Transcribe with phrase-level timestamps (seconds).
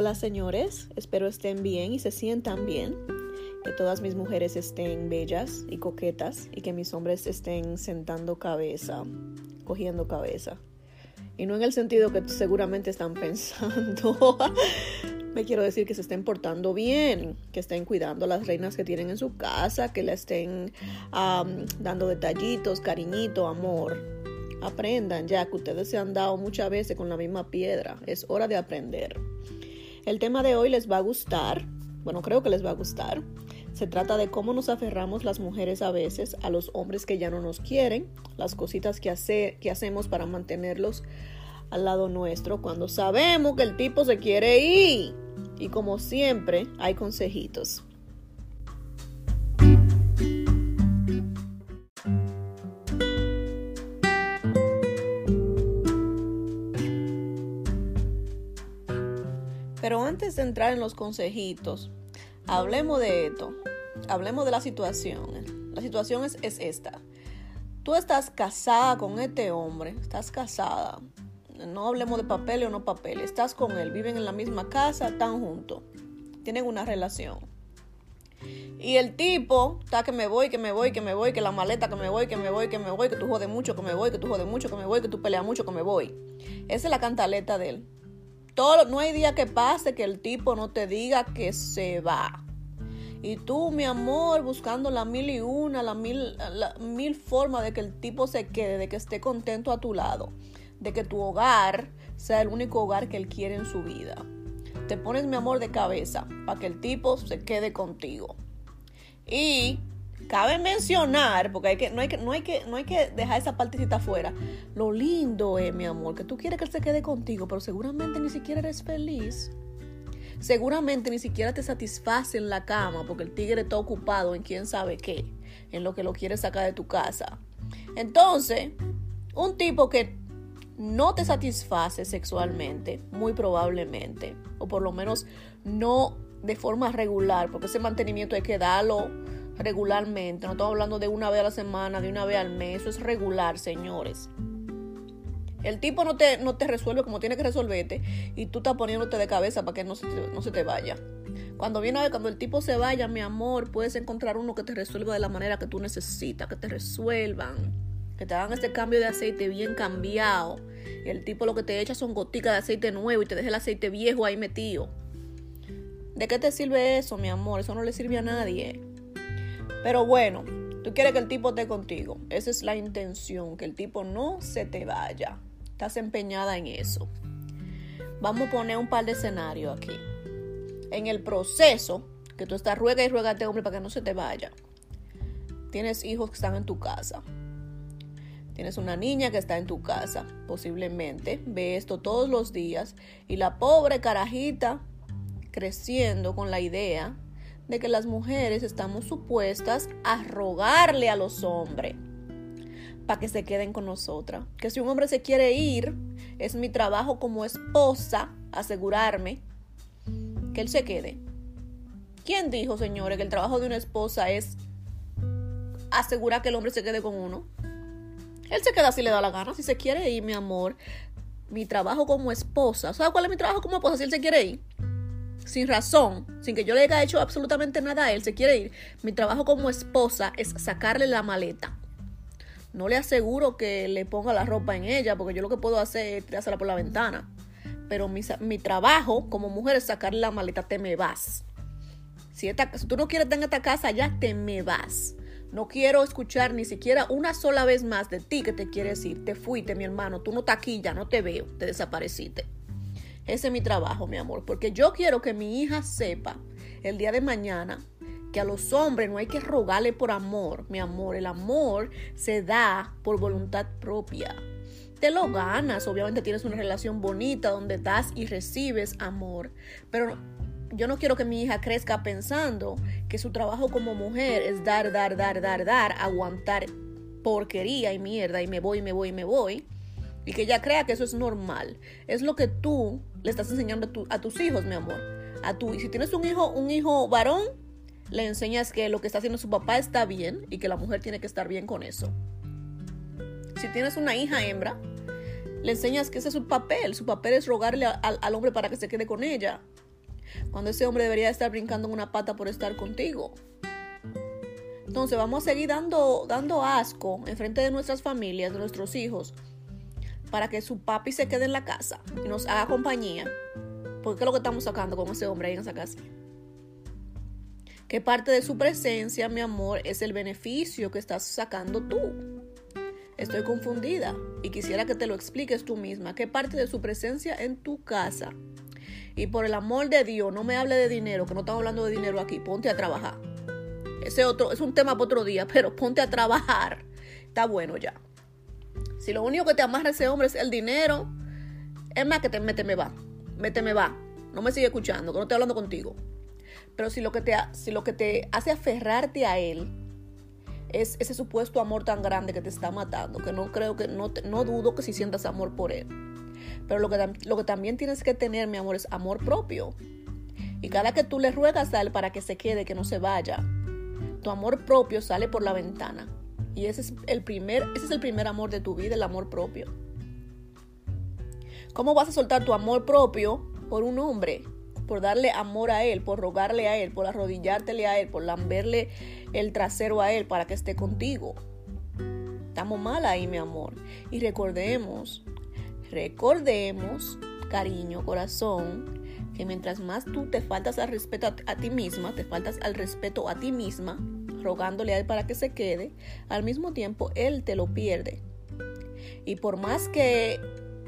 [0.00, 2.96] Hola señores, espero estén bien y se sientan bien,
[3.62, 9.02] que todas mis mujeres estén bellas y coquetas y que mis hombres estén sentando cabeza,
[9.66, 10.56] cogiendo cabeza.
[11.36, 14.38] Y no en el sentido que seguramente están pensando.
[15.34, 18.84] Me quiero decir que se estén portando bien, que estén cuidando a las reinas que
[18.84, 20.72] tienen en su casa, que le estén
[21.12, 23.98] dando detallitos, cariñito, amor.
[24.62, 27.98] Aprendan ya que ustedes se han dado muchas veces con la misma piedra.
[28.06, 29.29] Es hora de aprender.
[30.06, 31.66] El tema de hoy les va a gustar,
[32.04, 33.22] bueno, creo que les va a gustar.
[33.74, 37.30] Se trata de cómo nos aferramos las mujeres a veces a los hombres que ya
[37.30, 41.02] no nos quieren, las cositas que, hace, que hacemos para mantenerlos
[41.68, 45.14] al lado nuestro cuando sabemos que el tipo se quiere ir.
[45.58, 47.84] Y como siempre, hay consejitos.
[59.90, 61.90] Pero antes de entrar en los consejitos,
[62.46, 63.56] hablemos de esto.
[64.08, 65.72] Hablemos de la situación.
[65.74, 67.00] La situación es, esta.
[67.82, 71.00] Tú estás casada con este hombre, estás casada.
[71.66, 73.20] No hablemos de papel o no papel.
[73.20, 75.82] Estás con él, viven en la misma casa, están juntos.
[76.44, 77.40] Tienen una relación.
[78.78, 81.50] Y el tipo está que me voy, que me voy, que me voy, que la
[81.50, 83.82] maleta, que me voy, que me voy, que me voy, que tú jodes mucho, que
[83.82, 85.82] me voy, que tú jodes mucho, que me voy, que tú peleas mucho, que me
[85.82, 86.14] voy.
[86.68, 87.99] Esa es la cantaleta de él
[88.88, 92.44] no hay día que pase que el tipo no te diga que se va.
[93.22, 96.36] Y tú, mi amor, buscando la mil y una, la mil,
[96.80, 100.32] mil formas de que el tipo se quede, de que esté contento a tu lado,
[100.80, 104.24] de que tu hogar sea el único hogar que él quiere en su vida.
[104.88, 108.36] Te pones, mi amor, de cabeza para que el tipo se quede contigo.
[109.26, 109.80] Y
[110.30, 113.40] cabe mencionar, porque hay que, no, hay que, no, hay que, no hay que dejar
[113.40, 114.32] esa partecita afuera.
[114.76, 118.20] Lo lindo es, mi amor, que tú quieres que él se quede contigo, pero seguramente
[118.20, 119.50] ni siquiera eres feliz.
[120.38, 124.66] Seguramente ni siquiera te satisface en la cama porque el tigre está ocupado en quién
[124.66, 125.26] sabe qué,
[125.72, 127.40] en lo que lo quiere sacar de tu casa.
[127.96, 128.70] Entonces,
[129.34, 130.16] un tipo que
[130.78, 135.26] no te satisface sexualmente, muy probablemente, o por lo menos
[135.64, 139.10] no de forma regular, porque ese mantenimiento hay que darlo
[139.62, 140.46] regularmente.
[140.46, 142.82] No estamos hablando de una vez a la semana, de una vez al mes.
[142.82, 144.28] Eso es regular, señores.
[145.62, 148.00] El tipo no te, no te resuelve como tiene que resolverte
[148.34, 150.96] y tú estás poniéndote de cabeza para que no se te, no se te vaya.
[151.58, 154.62] Cuando viene a ver, cuando el tipo se vaya, mi amor, puedes encontrar uno que
[154.62, 157.56] te resuelva de la manera que tú necesitas, que te resuelvan,
[158.16, 160.58] que te hagan este cambio de aceite bien cambiado.
[161.04, 163.48] Y el tipo lo que te echa son goticas de aceite nuevo y te deja
[163.48, 164.88] el aceite viejo ahí metido.
[166.16, 167.60] ¿De qué te sirve eso, mi amor?
[167.60, 168.80] Eso no le sirve a nadie.
[169.82, 170.44] Pero bueno,
[170.84, 172.18] tú quieres que el tipo esté contigo.
[172.28, 175.38] Esa es la intención, que el tipo no se te vaya.
[175.64, 177.08] Estás empeñada en eso.
[178.20, 179.96] Vamos a poner un par de escenarios aquí.
[180.90, 182.06] En el proceso,
[182.36, 184.50] que tú estás ruega y ruega a este hombre para que no se te vaya.
[185.70, 187.22] Tienes hijos que están en tu casa.
[188.52, 191.40] Tienes una niña que está en tu casa, posiblemente.
[191.46, 192.96] Ve esto todos los días.
[193.26, 194.82] Y la pobre carajita
[195.50, 197.16] creciendo con la idea
[197.70, 201.94] de que las mujeres estamos supuestas a rogarle a los hombres
[203.06, 204.44] para que se queden con nosotras.
[204.58, 205.94] Que si un hombre se quiere ir,
[206.40, 209.38] es mi trabajo como esposa asegurarme
[210.52, 211.16] que él se quede.
[212.24, 214.56] ¿Quién dijo, señores, que el trabajo de una esposa es
[215.92, 217.46] asegurar que el hombre se quede con uno?
[218.50, 220.76] Él se queda si le da la gana, si se quiere ir, mi amor.
[221.48, 222.92] Mi trabajo como esposa.
[222.94, 224.60] ¿Sabes cuál es mi trabajo como esposa si él se quiere ir?
[225.44, 228.72] Sin razón, sin que yo le haya hecho absolutamente nada a él, se quiere ir,
[229.02, 231.76] mi trabajo como esposa es sacarle la maleta.
[232.72, 235.78] No le aseguro que le ponga la ropa en ella, porque yo lo que puedo
[235.80, 237.28] hacer es tirársela por la ventana.
[237.88, 241.44] Pero mi, trabajo como mujer es sacarle la maleta, te me vas.
[242.32, 245.16] Si, esta, si tú no quieres tener esta casa, ya te me vas.
[245.50, 249.24] No quiero escuchar ni siquiera una sola vez más de ti que te quieres ir.
[249.24, 250.20] Te fuiste, mi hermano.
[250.20, 251.46] Tú no estás aquí, ya no te veo.
[251.58, 252.46] Te desapareciste.
[253.26, 256.36] Ese es mi trabajo, mi amor, porque yo quiero que mi hija sepa
[256.82, 257.78] el día de mañana
[258.32, 261.16] que a los hombres no hay que rogarle por amor, mi amor.
[261.16, 264.34] El amor se da por voluntad propia.
[265.00, 269.50] Te lo ganas, obviamente tienes una relación bonita donde das y recibes amor,
[269.90, 270.18] pero
[270.72, 272.76] yo no quiero que mi hija crezca pensando
[273.08, 276.66] que su trabajo como mujer es dar, dar, dar, dar, dar, aguantar
[277.24, 279.66] porquería y mierda y me voy, me voy, me voy
[280.24, 281.78] y que ella crea que eso es normal.
[282.06, 285.00] Es lo que tú le estás enseñando a, tus hijos, mi amor.
[285.42, 287.42] A si tienes un hijo, un hijo varón,
[288.10, 291.00] le enseñas que lo que está haciendo su papá está bien y que la mujer
[291.00, 292.12] tiene que estar bien con eso.
[293.60, 294.76] Si tienes una hija hembra,
[295.62, 296.94] le enseñas que ese es su papel.
[296.94, 299.60] Su papel es rogarle al hombre para que se quede con ella.
[300.50, 303.34] Cuando ese hombre debería estar brincando en una pata por estar contigo.
[304.86, 309.34] Entonces vamos a seguir dando, dando asco en frente de nuestras familias, de nuestros hijos,
[310.30, 313.30] para que su papi se quede en la casa y nos haga compañía.
[314.02, 315.98] Porque ¿qué es lo que estamos sacando con ese hombre ahí en esa casa?
[317.88, 322.40] ¿Qué parte de su presencia, mi amor, es el beneficio que estás sacando tú?
[323.16, 326.14] Estoy confundida y quisiera que te lo expliques tú misma.
[326.14, 328.30] ¿Qué parte de su presencia en tu casa?
[329.16, 331.84] Y por el amor de Dios, no me hable de dinero, que no estamos hablando
[331.84, 332.38] de dinero aquí.
[332.38, 333.18] Ponte a trabajar.
[334.02, 336.84] Ese otro es un tema para otro día, pero ponte a trabajar.
[337.26, 337.92] Está bueno ya.
[339.00, 341.08] Si lo único que te amarra ese hombre es el dinero,
[341.94, 342.92] es más que te méteme va.
[343.38, 343.96] Méteme va.
[344.34, 345.96] No me sigue escuchando, que no estoy hablando contigo.
[346.76, 349.72] Pero si lo que te, si lo que te hace aferrarte a él
[350.68, 354.12] es ese supuesto amor tan grande que te está matando, que no creo que, no,
[354.24, 355.86] no dudo que si sientas amor por él.
[356.68, 359.74] Pero lo que, lo que también tienes que tener, mi amor, es amor propio.
[360.60, 362.98] Y cada que tú le ruegas a él para que se quede, que no se
[362.98, 363.42] vaya,
[364.22, 366.06] tu amor propio sale por la ventana.
[366.60, 369.30] Y ese es el primer, ese es el primer amor de tu vida, el amor
[369.30, 369.72] propio.
[371.72, 374.42] ¿Cómo vas a soltar tu amor propio por un hombre?
[374.86, 378.90] Por darle amor a él, por rogarle a él, por arrodillártele a él, por lamberle
[379.32, 381.34] el trasero a él para que esté contigo.
[382.48, 383.72] Estamos mal ahí, mi amor.
[384.10, 385.24] Y recordemos,
[385.90, 387.18] recordemos,
[387.48, 389.00] cariño, corazón,
[389.34, 392.74] que mientras más tú te faltas al respeto a, a ti misma, te faltas al
[392.74, 393.98] respeto a ti misma,
[394.42, 395.92] rogándole a él para que se quede,
[396.28, 398.20] al mismo tiempo él te lo pierde.
[399.24, 400.40] Y por más que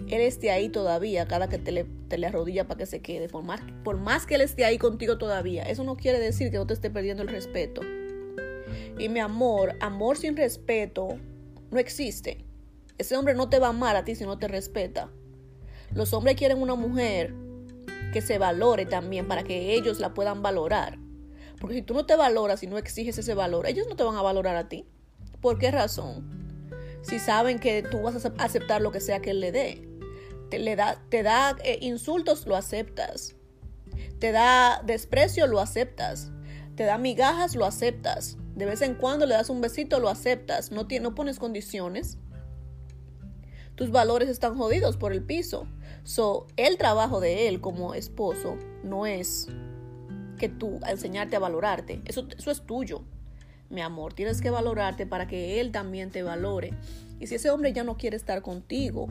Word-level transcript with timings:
él 0.08 0.20
esté 0.20 0.50
ahí 0.50 0.68
todavía 0.68 1.26
cada 1.26 1.48
que 1.48 1.58
te 1.58 1.72
le, 1.72 1.84
te 2.08 2.24
arrodilla 2.26 2.66
para 2.66 2.78
que 2.78 2.86
se 2.86 3.00
quede, 3.00 3.28
por 3.28 3.44
más, 3.44 3.60
por 3.84 3.96
más 3.96 4.26
que 4.26 4.34
él 4.34 4.40
esté 4.40 4.64
ahí 4.64 4.78
contigo 4.78 5.18
todavía, 5.18 5.62
eso 5.62 5.84
no 5.84 5.96
quiere 5.96 6.18
decir 6.18 6.50
que 6.50 6.56
no 6.56 6.66
te 6.66 6.74
esté 6.74 6.90
perdiendo 6.90 7.22
el 7.22 7.28
respeto. 7.28 7.82
Y 8.98 9.08
mi 9.08 9.20
amor, 9.20 9.76
amor 9.80 10.16
sin 10.16 10.36
respeto 10.36 11.18
no 11.70 11.78
existe. 11.78 12.44
Ese 12.98 13.16
hombre 13.16 13.34
no 13.34 13.48
te 13.48 13.58
va 13.58 13.68
a 13.68 13.70
amar 13.70 13.96
a 13.96 14.04
ti 14.04 14.14
si 14.14 14.24
no 14.24 14.38
te 14.38 14.48
respeta. 14.48 15.10
Los 15.94 16.12
hombres 16.12 16.36
quieren 16.36 16.60
una 16.60 16.74
mujer 16.74 17.34
que 18.12 18.20
se 18.20 18.38
valore 18.38 18.86
también 18.86 19.26
para 19.26 19.42
que 19.42 19.74
ellos 19.74 19.98
la 19.98 20.14
puedan 20.14 20.42
valorar. 20.42 20.98
Porque 21.62 21.76
si 21.76 21.82
tú 21.82 21.94
no 21.94 22.04
te 22.06 22.16
valoras 22.16 22.64
y 22.64 22.66
no 22.66 22.76
exiges 22.76 23.16
ese 23.18 23.34
valor, 23.34 23.68
ellos 23.68 23.86
no 23.88 23.94
te 23.94 24.02
van 24.02 24.16
a 24.16 24.22
valorar 24.22 24.56
a 24.56 24.68
ti. 24.68 24.84
¿Por 25.40 25.60
qué 25.60 25.70
razón? 25.70 26.58
Si 27.02 27.20
saben 27.20 27.60
que 27.60 27.84
tú 27.84 28.02
vas 28.02 28.26
a 28.26 28.32
aceptar 28.38 28.82
lo 28.82 28.90
que 28.90 28.98
sea 28.98 29.20
que 29.22 29.30
él 29.30 29.38
le 29.38 29.52
dé. 29.52 29.88
Te, 30.50 30.58
da, 30.74 31.00
te 31.08 31.22
da 31.22 31.56
eh, 31.62 31.78
insultos, 31.80 32.48
lo 32.48 32.56
aceptas. 32.56 33.36
Te 34.18 34.32
da 34.32 34.82
desprecio, 34.84 35.46
lo 35.46 35.60
aceptas. 35.60 36.32
Te 36.74 36.82
da 36.82 36.98
migajas, 36.98 37.54
lo 37.54 37.64
aceptas. 37.64 38.38
De 38.56 38.66
vez 38.66 38.82
en 38.82 38.96
cuando 38.96 39.24
le 39.24 39.34
das 39.34 39.48
un 39.48 39.60
besito, 39.60 40.00
lo 40.00 40.08
aceptas. 40.08 40.72
No, 40.72 40.88
no 41.00 41.14
pones 41.14 41.38
condiciones. 41.38 42.18
Tus 43.76 43.92
valores 43.92 44.28
están 44.28 44.56
jodidos 44.58 44.96
por 44.96 45.12
el 45.12 45.22
piso. 45.22 45.68
So, 46.02 46.48
el 46.56 46.76
trabajo 46.76 47.20
de 47.20 47.46
él 47.46 47.60
como 47.60 47.94
esposo 47.94 48.56
no 48.82 49.06
es 49.06 49.46
que 50.42 50.48
tú, 50.48 50.80
a 50.82 50.90
enseñarte 50.90 51.36
a 51.36 51.38
valorarte. 51.38 52.02
Eso, 52.04 52.26
eso 52.36 52.50
es 52.50 52.62
tuyo, 52.62 53.04
mi 53.70 53.80
amor. 53.80 54.12
Tienes 54.12 54.40
que 54.40 54.50
valorarte 54.50 55.06
para 55.06 55.28
que 55.28 55.60
él 55.60 55.70
también 55.70 56.10
te 56.10 56.24
valore. 56.24 56.74
Y 57.20 57.28
si 57.28 57.36
ese 57.36 57.48
hombre 57.50 57.72
ya 57.72 57.84
no 57.84 57.96
quiere 57.96 58.16
estar 58.16 58.42
contigo, 58.42 59.06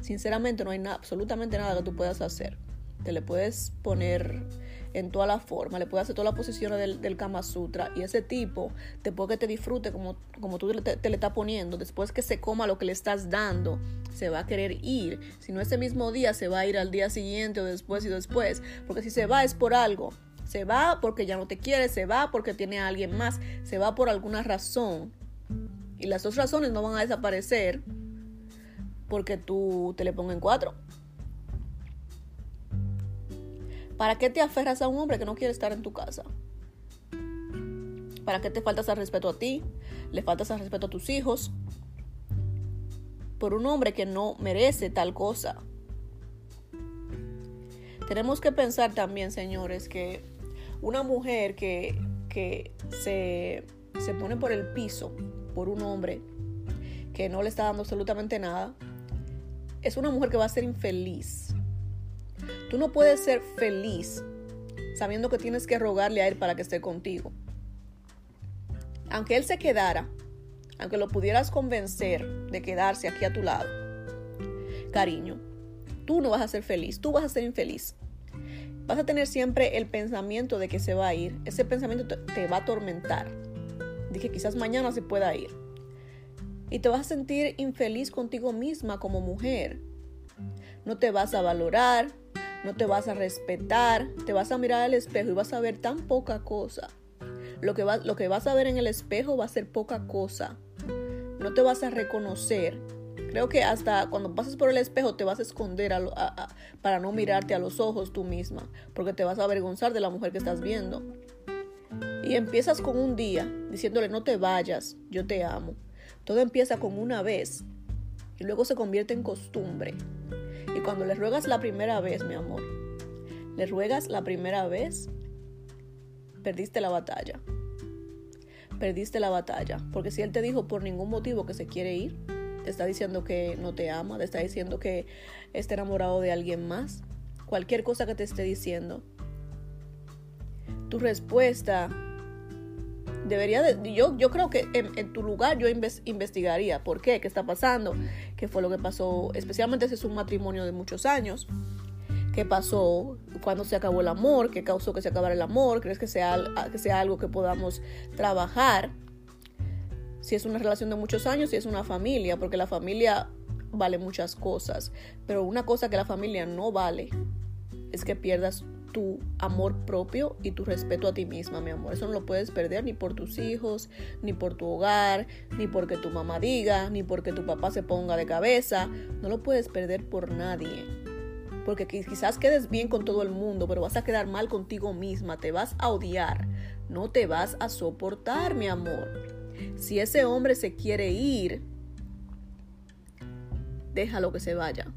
sinceramente 0.00 0.64
no 0.64 0.72
hay 0.72 0.82
absolutamente 0.84 1.58
nada 1.58 1.76
que 1.76 1.84
tú 1.84 1.94
puedas 1.94 2.20
hacer. 2.20 2.58
Te 3.04 3.12
le 3.12 3.22
puedes 3.22 3.72
poner 3.82 4.42
en 4.94 5.12
toda 5.12 5.28
la 5.28 5.38
forma, 5.38 5.78
le 5.78 5.86
puedes 5.86 6.06
hacer 6.06 6.16
todas 6.16 6.32
las 6.32 6.36
posiciones 6.36 6.76
del, 6.80 7.00
del, 7.00 7.16
Kama 7.16 7.44
Sutra 7.44 7.92
y 7.94 8.02
ese 8.02 8.20
tipo, 8.20 8.72
después 9.04 9.28
que 9.28 9.36
te 9.36 9.46
disfrute 9.46 9.92
como, 9.92 10.16
como 10.40 10.58
tú 10.58 10.72
te, 10.82 10.96
te, 10.96 11.08
le 11.08 11.14
estás 11.14 11.32
poniendo, 11.32 11.78
después 11.78 12.10
que 12.10 12.20
se 12.20 12.40
coma 12.40 12.66
lo 12.66 12.78
que 12.78 12.84
le 12.84 12.92
estás 12.92 13.30
dando, 13.30 13.78
se 14.12 14.28
va 14.28 14.40
a 14.40 14.46
querer 14.46 14.84
ir. 14.84 15.20
Si 15.38 15.52
no 15.52 15.60
ese 15.60 15.78
mismo 15.78 16.10
día, 16.10 16.34
se 16.34 16.48
va 16.48 16.60
a 16.60 16.66
ir 16.66 16.76
al 16.76 16.90
día 16.90 17.08
siguiente 17.10 17.60
o 17.60 17.64
después 17.64 18.04
y 18.04 18.08
después, 18.08 18.60
porque 18.88 19.02
si 19.02 19.10
se 19.10 19.26
va 19.26 19.44
es 19.44 19.54
por 19.54 19.72
algo. 19.72 20.12
Se 20.44 20.64
va 20.64 20.98
porque 21.00 21.26
ya 21.26 21.36
no 21.36 21.46
te 21.46 21.58
quiere, 21.58 21.88
se 21.88 22.06
va 22.06 22.30
porque 22.30 22.54
tiene 22.54 22.78
a 22.78 22.88
alguien 22.88 23.16
más, 23.16 23.40
se 23.64 23.78
va 23.78 23.94
por 23.94 24.08
alguna 24.08 24.42
razón. 24.42 25.12
Y 25.98 26.06
las 26.06 26.22
dos 26.22 26.36
razones 26.36 26.72
no 26.72 26.82
van 26.82 26.96
a 26.96 27.00
desaparecer 27.00 27.82
porque 29.08 29.36
tú 29.36 29.94
te 29.96 30.04
le 30.04 30.12
pongas 30.12 30.34
en 30.34 30.40
cuatro. 30.40 30.74
¿Para 33.96 34.18
qué 34.18 34.30
te 34.30 34.40
aferras 34.40 34.82
a 34.82 34.88
un 34.88 34.98
hombre 34.98 35.18
que 35.18 35.24
no 35.24 35.34
quiere 35.34 35.52
estar 35.52 35.70
en 35.72 35.82
tu 35.82 35.92
casa? 35.92 36.24
¿Para 38.24 38.40
qué 38.40 38.50
te 38.50 38.62
faltas 38.62 38.88
al 38.88 38.96
respeto 38.96 39.28
a 39.28 39.38
ti? 39.38 39.62
¿Le 40.10 40.22
faltas 40.22 40.50
al 40.50 40.60
respeto 40.60 40.86
a 40.86 40.90
tus 40.90 41.08
hijos? 41.10 41.52
Por 43.38 43.54
un 43.54 43.66
hombre 43.66 43.92
que 43.92 44.06
no 44.06 44.36
merece 44.40 44.90
tal 44.90 45.14
cosa. 45.14 45.56
Tenemos 48.08 48.40
que 48.40 48.52
pensar 48.52 48.94
también, 48.94 49.30
señores, 49.30 49.88
que 49.88 50.24
una 50.82 51.04
mujer 51.04 51.54
que, 51.54 51.98
que 52.28 52.72
se, 53.02 53.64
se 54.00 54.14
pone 54.14 54.36
por 54.36 54.52
el 54.52 54.66
piso 54.72 55.16
por 55.54 55.68
un 55.68 55.80
hombre 55.82 56.20
que 57.14 57.28
no 57.28 57.42
le 57.42 57.48
está 57.48 57.64
dando 57.64 57.82
absolutamente 57.82 58.38
nada, 58.38 58.74
es 59.82 59.96
una 59.96 60.10
mujer 60.10 60.30
que 60.30 60.36
va 60.36 60.46
a 60.46 60.48
ser 60.48 60.64
infeliz. 60.64 61.54
Tú 62.70 62.78
no 62.78 62.90
puedes 62.90 63.20
ser 63.20 63.40
feliz 63.56 64.24
sabiendo 64.96 65.28
que 65.28 65.38
tienes 65.38 65.66
que 65.66 65.78
rogarle 65.78 66.22
a 66.22 66.28
él 66.28 66.36
para 66.36 66.54
que 66.54 66.62
esté 66.62 66.80
contigo. 66.80 67.32
Aunque 69.10 69.36
él 69.36 69.44
se 69.44 69.58
quedara, 69.58 70.08
aunque 70.78 70.96
lo 70.96 71.08
pudieras 71.08 71.50
convencer 71.50 72.26
de 72.50 72.62
quedarse 72.62 73.08
aquí 73.08 73.24
a 73.24 73.32
tu 73.32 73.42
lado, 73.42 73.68
cariño, 74.90 75.38
tú 76.06 76.20
no 76.20 76.30
vas 76.30 76.40
a 76.40 76.48
ser 76.48 76.62
feliz, 76.62 77.00
tú 77.00 77.12
vas 77.12 77.24
a 77.24 77.28
ser 77.28 77.44
infeliz 77.44 77.94
vas 78.86 78.98
a 78.98 79.04
tener 79.04 79.26
siempre 79.26 79.78
el 79.78 79.86
pensamiento 79.86 80.58
de 80.58 80.68
que 80.68 80.78
se 80.78 80.94
va 80.94 81.08
a 81.08 81.14
ir. 81.14 81.38
Ese 81.44 81.64
pensamiento 81.64 82.18
te, 82.18 82.46
va 82.46 82.58
a 82.58 82.60
atormentar. 82.60 83.28
Que 84.12 84.30
quizás 84.30 84.56
mañana 84.56 84.92
se 84.92 85.02
pueda 85.02 85.34
ir. 85.34 85.50
Y 86.70 86.78
te 86.78 86.88
vas 86.88 87.00
a 87.00 87.04
sentir 87.04 87.54
infeliz 87.58 88.10
contigo 88.10 88.52
misma 88.52 89.00
como 89.00 89.20
mujer. 89.20 89.80
No 90.84 90.98
te 90.98 91.10
vas 91.10 91.34
a 91.34 91.42
valorar, 91.42 92.12
no 92.64 92.74
te 92.76 92.86
vas 92.86 93.08
a 93.08 93.14
respetar, 93.14 94.08
te 94.26 94.32
vas 94.32 94.52
a 94.52 94.58
mirar 94.58 94.82
al 94.82 94.94
espejo 94.94 95.30
y 95.30 95.34
vas 95.34 95.52
a 95.52 95.60
ver 95.60 95.78
tan 95.78 96.06
poca 96.06 96.44
cosa. 96.44 96.88
Lo 97.60 97.74
que, 97.74 97.84
lo 98.04 98.16
que 98.16 98.28
vas 98.28 98.46
a 98.46 98.54
ver 98.54 98.66
en 98.66 98.78
el 98.78 98.86
espejo 98.86 99.36
va 99.36 99.46
a 99.46 99.48
ser 99.48 99.68
poca 99.68 100.06
cosa. 100.06 100.56
No 101.38 101.54
te 101.54 101.62
vas 101.62 101.82
a 101.82 101.90
reconocer 101.90 102.78
Creo 103.32 103.48
que 103.48 103.62
hasta 103.62 104.10
cuando 104.10 104.34
pasas 104.34 104.56
por 104.56 104.68
el 104.68 104.76
espejo 104.76 105.14
te 105.14 105.24
vas 105.24 105.38
a 105.38 105.42
esconder 105.42 105.90
para 106.82 107.00
no 107.00 107.12
mirarte 107.12 107.54
a 107.54 107.58
los 107.58 107.80
ojos 107.80 108.12
tú 108.12 108.24
misma, 108.24 108.68
porque 108.92 109.14
te 109.14 109.24
vas 109.24 109.38
a 109.38 109.44
avergonzar 109.44 109.94
de 109.94 110.00
la 110.00 110.10
mujer 110.10 110.32
que 110.32 110.38
estás 110.38 110.60
viendo. 110.60 111.02
Y 112.22 112.34
empiezas 112.34 112.82
con 112.82 112.98
un 112.98 113.16
día 113.16 113.50
diciéndole 113.70 114.10
no 114.10 114.22
te 114.22 114.36
vayas, 114.36 114.98
yo 115.08 115.26
te 115.26 115.44
amo. 115.44 115.76
Todo 116.24 116.40
empieza 116.40 116.76
con 116.76 116.98
una 116.98 117.22
vez 117.22 117.64
y 118.38 118.44
luego 118.44 118.66
se 118.66 118.74
convierte 118.74 119.14
en 119.14 119.22
costumbre. 119.22 119.94
Y 120.76 120.80
cuando 120.80 121.06
le 121.06 121.14
ruegas 121.14 121.46
la 121.46 121.58
primera 121.58 122.02
vez, 122.02 122.22
mi 122.24 122.34
amor, 122.34 122.60
le 123.56 123.64
ruegas 123.64 124.08
la 124.08 124.22
primera 124.24 124.68
vez, 124.68 125.08
perdiste 126.42 126.82
la 126.82 126.90
batalla. 126.90 127.40
Perdiste 128.78 129.20
la 129.20 129.30
batalla. 129.30 129.78
Porque 129.90 130.10
si 130.10 130.20
él 130.20 130.32
te 130.32 130.42
dijo 130.42 130.68
por 130.68 130.82
ningún 130.82 131.08
motivo 131.08 131.46
que 131.46 131.54
se 131.54 131.64
quiere 131.64 131.94
ir, 131.94 132.31
te 132.64 132.70
está 132.70 132.86
diciendo 132.86 133.24
que 133.24 133.56
no 133.60 133.74
te 133.74 133.90
ama, 133.90 134.18
te 134.18 134.24
está 134.24 134.38
diciendo 134.38 134.78
que 134.78 135.06
está 135.52 135.74
enamorado 135.74 136.20
de 136.20 136.32
alguien 136.32 136.66
más, 136.66 137.02
cualquier 137.46 137.84
cosa 137.84 138.06
que 138.06 138.14
te 138.14 138.24
esté 138.24 138.42
diciendo, 138.42 139.02
tu 140.88 140.98
respuesta 140.98 141.88
debería 143.26 143.62
de, 143.62 143.92
yo, 143.92 144.16
yo 144.16 144.30
creo 144.30 144.50
que 144.50 144.68
en, 144.74 145.12
tu 145.12 145.22
lugar 145.22 145.58
yo 145.58 145.66
investigaría 145.68 146.82
por 146.84 147.00
qué, 147.00 147.20
qué 147.20 147.28
está 147.28 147.44
pasando, 147.44 147.94
qué 148.36 148.48
fue 148.48 148.62
lo 148.62 148.70
que 148.70 148.78
pasó, 148.78 149.30
especialmente 149.34 149.88
si 149.88 149.94
es 149.94 150.04
un 150.04 150.14
matrimonio 150.14 150.64
de 150.64 150.72
muchos 150.72 151.06
años, 151.06 151.46
qué 152.34 152.44
pasó, 152.44 153.18
cuándo 153.42 153.64
se 153.64 153.76
acabó 153.76 154.00
el 154.00 154.08
amor, 154.08 154.50
qué 154.50 154.64
causó 154.64 154.92
que 154.92 155.02
se 155.02 155.08
acabara 155.08 155.34
el 155.34 155.42
amor, 155.42 155.80
crees 155.80 155.98
que 155.98 156.06
sea, 156.06 156.42
que 156.70 156.78
sea 156.78 157.00
algo 157.00 157.18
que 157.18 157.28
podamos 157.28 157.82
trabajar, 158.16 158.90
si 160.22 160.36
es 160.36 160.46
una 160.46 160.58
relación 160.58 160.88
de 160.88 160.96
muchos 160.96 161.26
años, 161.26 161.50
si 161.50 161.56
es 161.56 161.66
una 161.66 161.84
familia, 161.84 162.38
porque 162.38 162.56
la 162.56 162.66
familia 162.66 163.28
vale 163.72 163.98
muchas 163.98 164.36
cosas, 164.36 164.92
pero 165.26 165.42
una 165.42 165.66
cosa 165.66 165.90
que 165.90 165.96
la 165.96 166.04
familia 166.04 166.46
no 166.46 166.72
vale 166.72 167.10
es 167.90 168.04
que 168.04 168.16
pierdas 168.16 168.64
tu 168.92 169.18
amor 169.38 169.74
propio 169.86 170.36
y 170.42 170.52
tu 170.52 170.64
respeto 170.64 171.08
a 171.08 171.14
ti 171.14 171.24
misma, 171.24 171.60
mi 171.60 171.70
amor. 171.70 171.94
Eso 171.94 172.06
no 172.06 172.12
lo 172.12 172.26
puedes 172.26 172.50
perder 172.50 172.84
ni 172.84 172.92
por 172.92 173.14
tus 173.14 173.38
hijos, 173.38 173.88
ni 174.22 174.32
por 174.32 174.54
tu 174.54 174.66
hogar, 174.66 175.26
ni 175.56 175.66
porque 175.66 175.96
tu 175.96 176.10
mamá 176.10 176.38
diga, 176.38 176.90
ni 176.90 177.02
porque 177.02 177.32
tu 177.32 177.44
papá 177.44 177.70
se 177.70 177.82
ponga 177.82 178.16
de 178.16 178.26
cabeza. 178.26 178.88
No 179.22 179.28
lo 179.28 179.42
puedes 179.42 179.68
perder 179.68 180.04
por 180.04 180.30
nadie. 180.30 180.84
Porque 181.64 181.86
quizás 181.86 182.38
quedes 182.38 182.68
bien 182.68 182.88
con 182.88 183.04
todo 183.04 183.22
el 183.22 183.30
mundo, 183.30 183.66
pero 183.66 183.80
vas 183.80 183.96
a 183.96 184.04
quedar 184.04 184.26
mal 184.26 184.48
contigo 184.48 184.92
misma, 184.92 185.38
te 185.38 185.52
vas 185.52 185.74
a 185.78 185.88
odiar, 185.88 186.46
no 186.88 187.10
te 187.10 187.26
vas 187.26 187.56
a 187.60 187.68
soportar, 187.68 188.54
mi 188.54 188.68
amor. 188.68 189.41
Si 189.76 190.00
ese 190.00 190.24
hombre 190.24 190.54
se 190.54 190.74
quiere 190.74 191.10
ir, 191.10 191.62
déjalo 193.94 194.32
que 194.32 194.40
se 194.40 194.54
vaya 194.54 194.92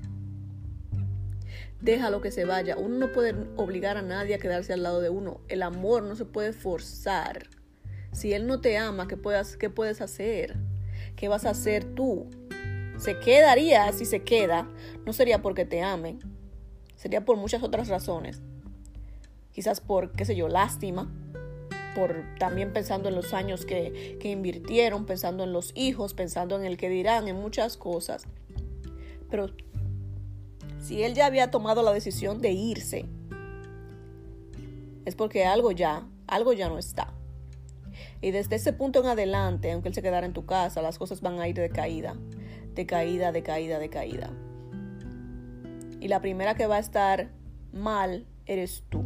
déjalo 1.86 2.20
que 2.20 2.32
se 2.32 2.46
vaya. 2.46 2.76
Uno 2.76 2.98
no 2.98 3.12
puede 3.14 3.36
obligar 3.56 3.96
a 3.96 4.02
nadie 4.02 4.36
a 4.36 4.40
quedarse 4.40 4.74
al 4.74 4.84
lado 4.84 5.00
de 5.00 5.10
uno. 5.10 5.40
El 5.48 5.62
amor 5.62 6.04
no 6.04 6.16
se 6.16 6.26
puede 6.26 6.52
forzar. 6.52 7.48
Si 8.12 8.34
él 8.34 8.48
no 8.48 8.60
te 8.60 8.78
ama, 8.78 9.08
¿qué, 9.08 9.16
puedes, 9.16 9.56
qué 9.56 9.70
puedes 9.70 10.02
hacer? 10.02 10.58
¿Qué 11.16 11.28
vas 11.28 11.46
a 11.46 11.52
hacer 11.52 11.86
tú? 11.86 12.30
Se 12.98 13.20
quedaría 13.20 13.92
si 13.94 14.06
se 14.06 14.24
queda. 14.24 14.68
No 15.06 15.14
sería 15.14 15.42
porque 15.42 15.66
te 15.66 15.82
ame. 15.82 16.18
Sería 16.96 17.24
por 17.24 17.38
muchas 17.38 17.62
otras 17.62 17.88
razones. 17.88 18.42
Quizás 19.52 19.80
por, 19.80 20.12
qué 20.12 20.26
sé 20.26 20.36
yo, 20.36 20.48
lástima. 20.48 21.12
También 22.40 22.74
pensando 22.74 23.10
en 23.10 23.16
los 23.16 23.34
años 23.34 23.66
que, 23.66 24.18
que 24.20 24.30
invirtieron, 24.30 25.06
pensando 25.06 25.44
en 25.44 25.54
los 25.54 25.72
hijos, 25.76 26.14
pensando 26.14 26.58
en 26.58 26.66
el 26.66 26.78
que 26.78 26.90
dirán, 26.90 27.28
en 27.28 27.38
muchas 27.38 27.78
cosas. 27.78 28.26
Pero 29.30 29.50
si 30.80 31.04
él 31.04 31.16
ya 31.16 31.26
había 31.26 31.50
tomado 31.52 31.82
la 31.82 31.92
decisión 31.92 32.42
de 32.42 32.52
irse, 32.52 33.06
es 35.06 35.16
porque 35.16 35.46
algo 35.46 35.72
ya, 35.72 36.08
algo 36.28 36.54
ya 36.54 36.70
no 36.70 36.78
está. 36.78 37.14
Y 38.22 38.32
desde 38.32 38.56
ese 38.56 38.74
punto 38.74 39.00
en 39.00 39.08
adelante, 39.08 39.72
aunque 39.72 39.90
él 39.90 39.96
se 39.96 40.02
quedara 40.02 40.26
en 40.26 40.34
tu 40.34 40.46
casa, 40.46 40.82
las 40.82 40.98
cosas 40.98 41.22
van 41.22 41.40
a 41.40 41.48
ir 41.48 41.56
de 41.56 41.70
caída, 41.70 42.16
de 42.74 42.86
caída, 42.86 43.32
de 43.32 43.44
caída, 43.44 43.80
de 43.80 43.90
caída. 43.90 44.32
Y 46.00 46.08
la 46.08 46.22
primera 46.22 46.56
que 46.56 46.68
va 46.68 46.76
a 46.76 46.80
estar 46.80 47.32
mal 47.72 48.26
eres 48.46 48.84
tú. 48.90 49.04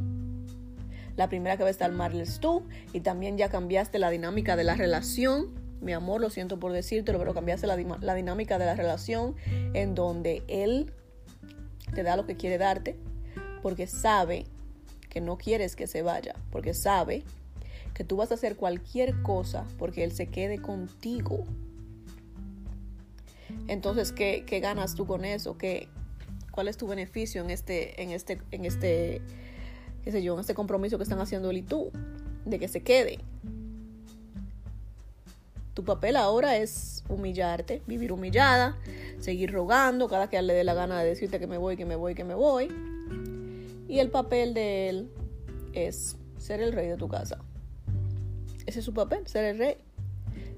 La 1.19 1.27
primera 1.27 1.57
que 1.57 1.63
va 1.63 1.67
a 1.67 1.71
estar 1.71 1.91
mal 1.91 2.15
eres 2.15 2.39
tú. 2.39 2.63
Y 2.93 3.01
también 3.01 3.37
ya 3.37 3.49
cambiaste 3.49 3.99
la 3.99 4.09
dinámica 4.09 4.55
de 4.55 4.63
la 4.63 4.75
relación. 4.75 5.49
Mi 5.81 5.91
amor, 5.91 6.21
lo 6.21 6.29
siento 6.29 6.61
por 6.61 6.71
decírtelo, 6.71 7.19
pero 7.19 7.33
cambiaste 7.33 7.67
la, 7.67 7.75
dinámica 8.15 8.57
de 8.57 8.65
la 8.65 8.73
relación 8.73 9.35
en 9.73 9.95
donde 9.95 10.43
él 10.47 10.93
te 11.93 12.03
da 12.03 12.15
lo 12.15 12.25
que 12.25 12.37
quiere 12.37 12.57
darte, 12.57 12.95
porque 13.61 13.85
sabe 13.85 14.45
que 15.09 15.19
no 15.19 15.37
quieres 15.37 15.75
que 15.75 15.87
se 15.87 16.03
vaya, 16.03 16.35
porque 16.51 16.73
sabe 16.73 17.25
que 17.93 18.05
tú 18.05 18.15
vas 18.15 18.31
a 18.31 18.35
hacer 18.35 18.55
cualquier 18.55 19.21
cosa 19.21 19.67
porque 19.77 20.05
Él 20.05 20.13
se 20.13 20.27
quede 20.27 20.61
contigo. 20.61 21.43
Entonces, 23.67 24.13
¿qué, 24.13 24.45
qué 24.47 24.61
ganas 24.61 24.95
tú 24.95 25.05
con 25.05 25.25
eso? 25.25 25.57
¿Qué, 25.57 25.89
¿Cuál 26.51 26.69
es 26.69 26.77
tu 26.77 26.87
beneficio 26.87 27.41
en 27.41 27.49
este, 27.49 28.01
en 28.01 28.11
este, 28.11 28.39
en 28.51 28.63
este, 28.63 29.21
qué 30.03 30.11
sé 30.11 30.23
yo, 30.23 30.33
en 30.33 30.39
este 30.39 30.53
compromiso 30.53 30.97
que 30.97 31.03
están 31.03 31.19
haciendo 31.19 31.49
él 31.49 31.57
y 31.57 31.61
tú? 31.61 31.91
De 32.45 32.59
que 32.59 32.67
se 32.67 32.81
quede. 32.81 33.19
Tu 35.73 35.83
papel 35.83 36.15
ahora 36.15 36.57
es 36.57 37.03
humillarte, 37.07 37.81
vivir 37.87 38.11
humillada, 38.11 38.77
seguir 39.19 39.51
rogando 39.51 40.09
cada 40.09 40.29
que 40.29 40.41
le 40.41 40.53
dé 40.53 40.63
la 40.63 40.73
gana 40.73 41.01
de 41.01 41.07
decirte 41.07 41.39
que 41.39 41.47
me 41.47 41.57
voy, 41.57 41.77
que 41.77 41.85
me 41.85 41.95
voy, 41.95 42.15
que 42.15 42.23
me 42.23 42.33
voy. 42.33 42.69
Y 43.87 43.99
el 43.99 44.09
papel 44.09 44.53
de 44.53 44.89
él 44.89 45.09
es 45.73 46.17
ser 46.37 46.61
el 46.61 46.73
rey 46.73 46.87
de 46.87 46.97
tu 46.97 47.07
casa. 47.07 47.39
Ese 48.65 48.79
es 48.79 48.85
su 48.85 48.93
papel, 48.93 49.25
ser 49.27 49.45
el 49.45 49.57
rey. 49.57 49.77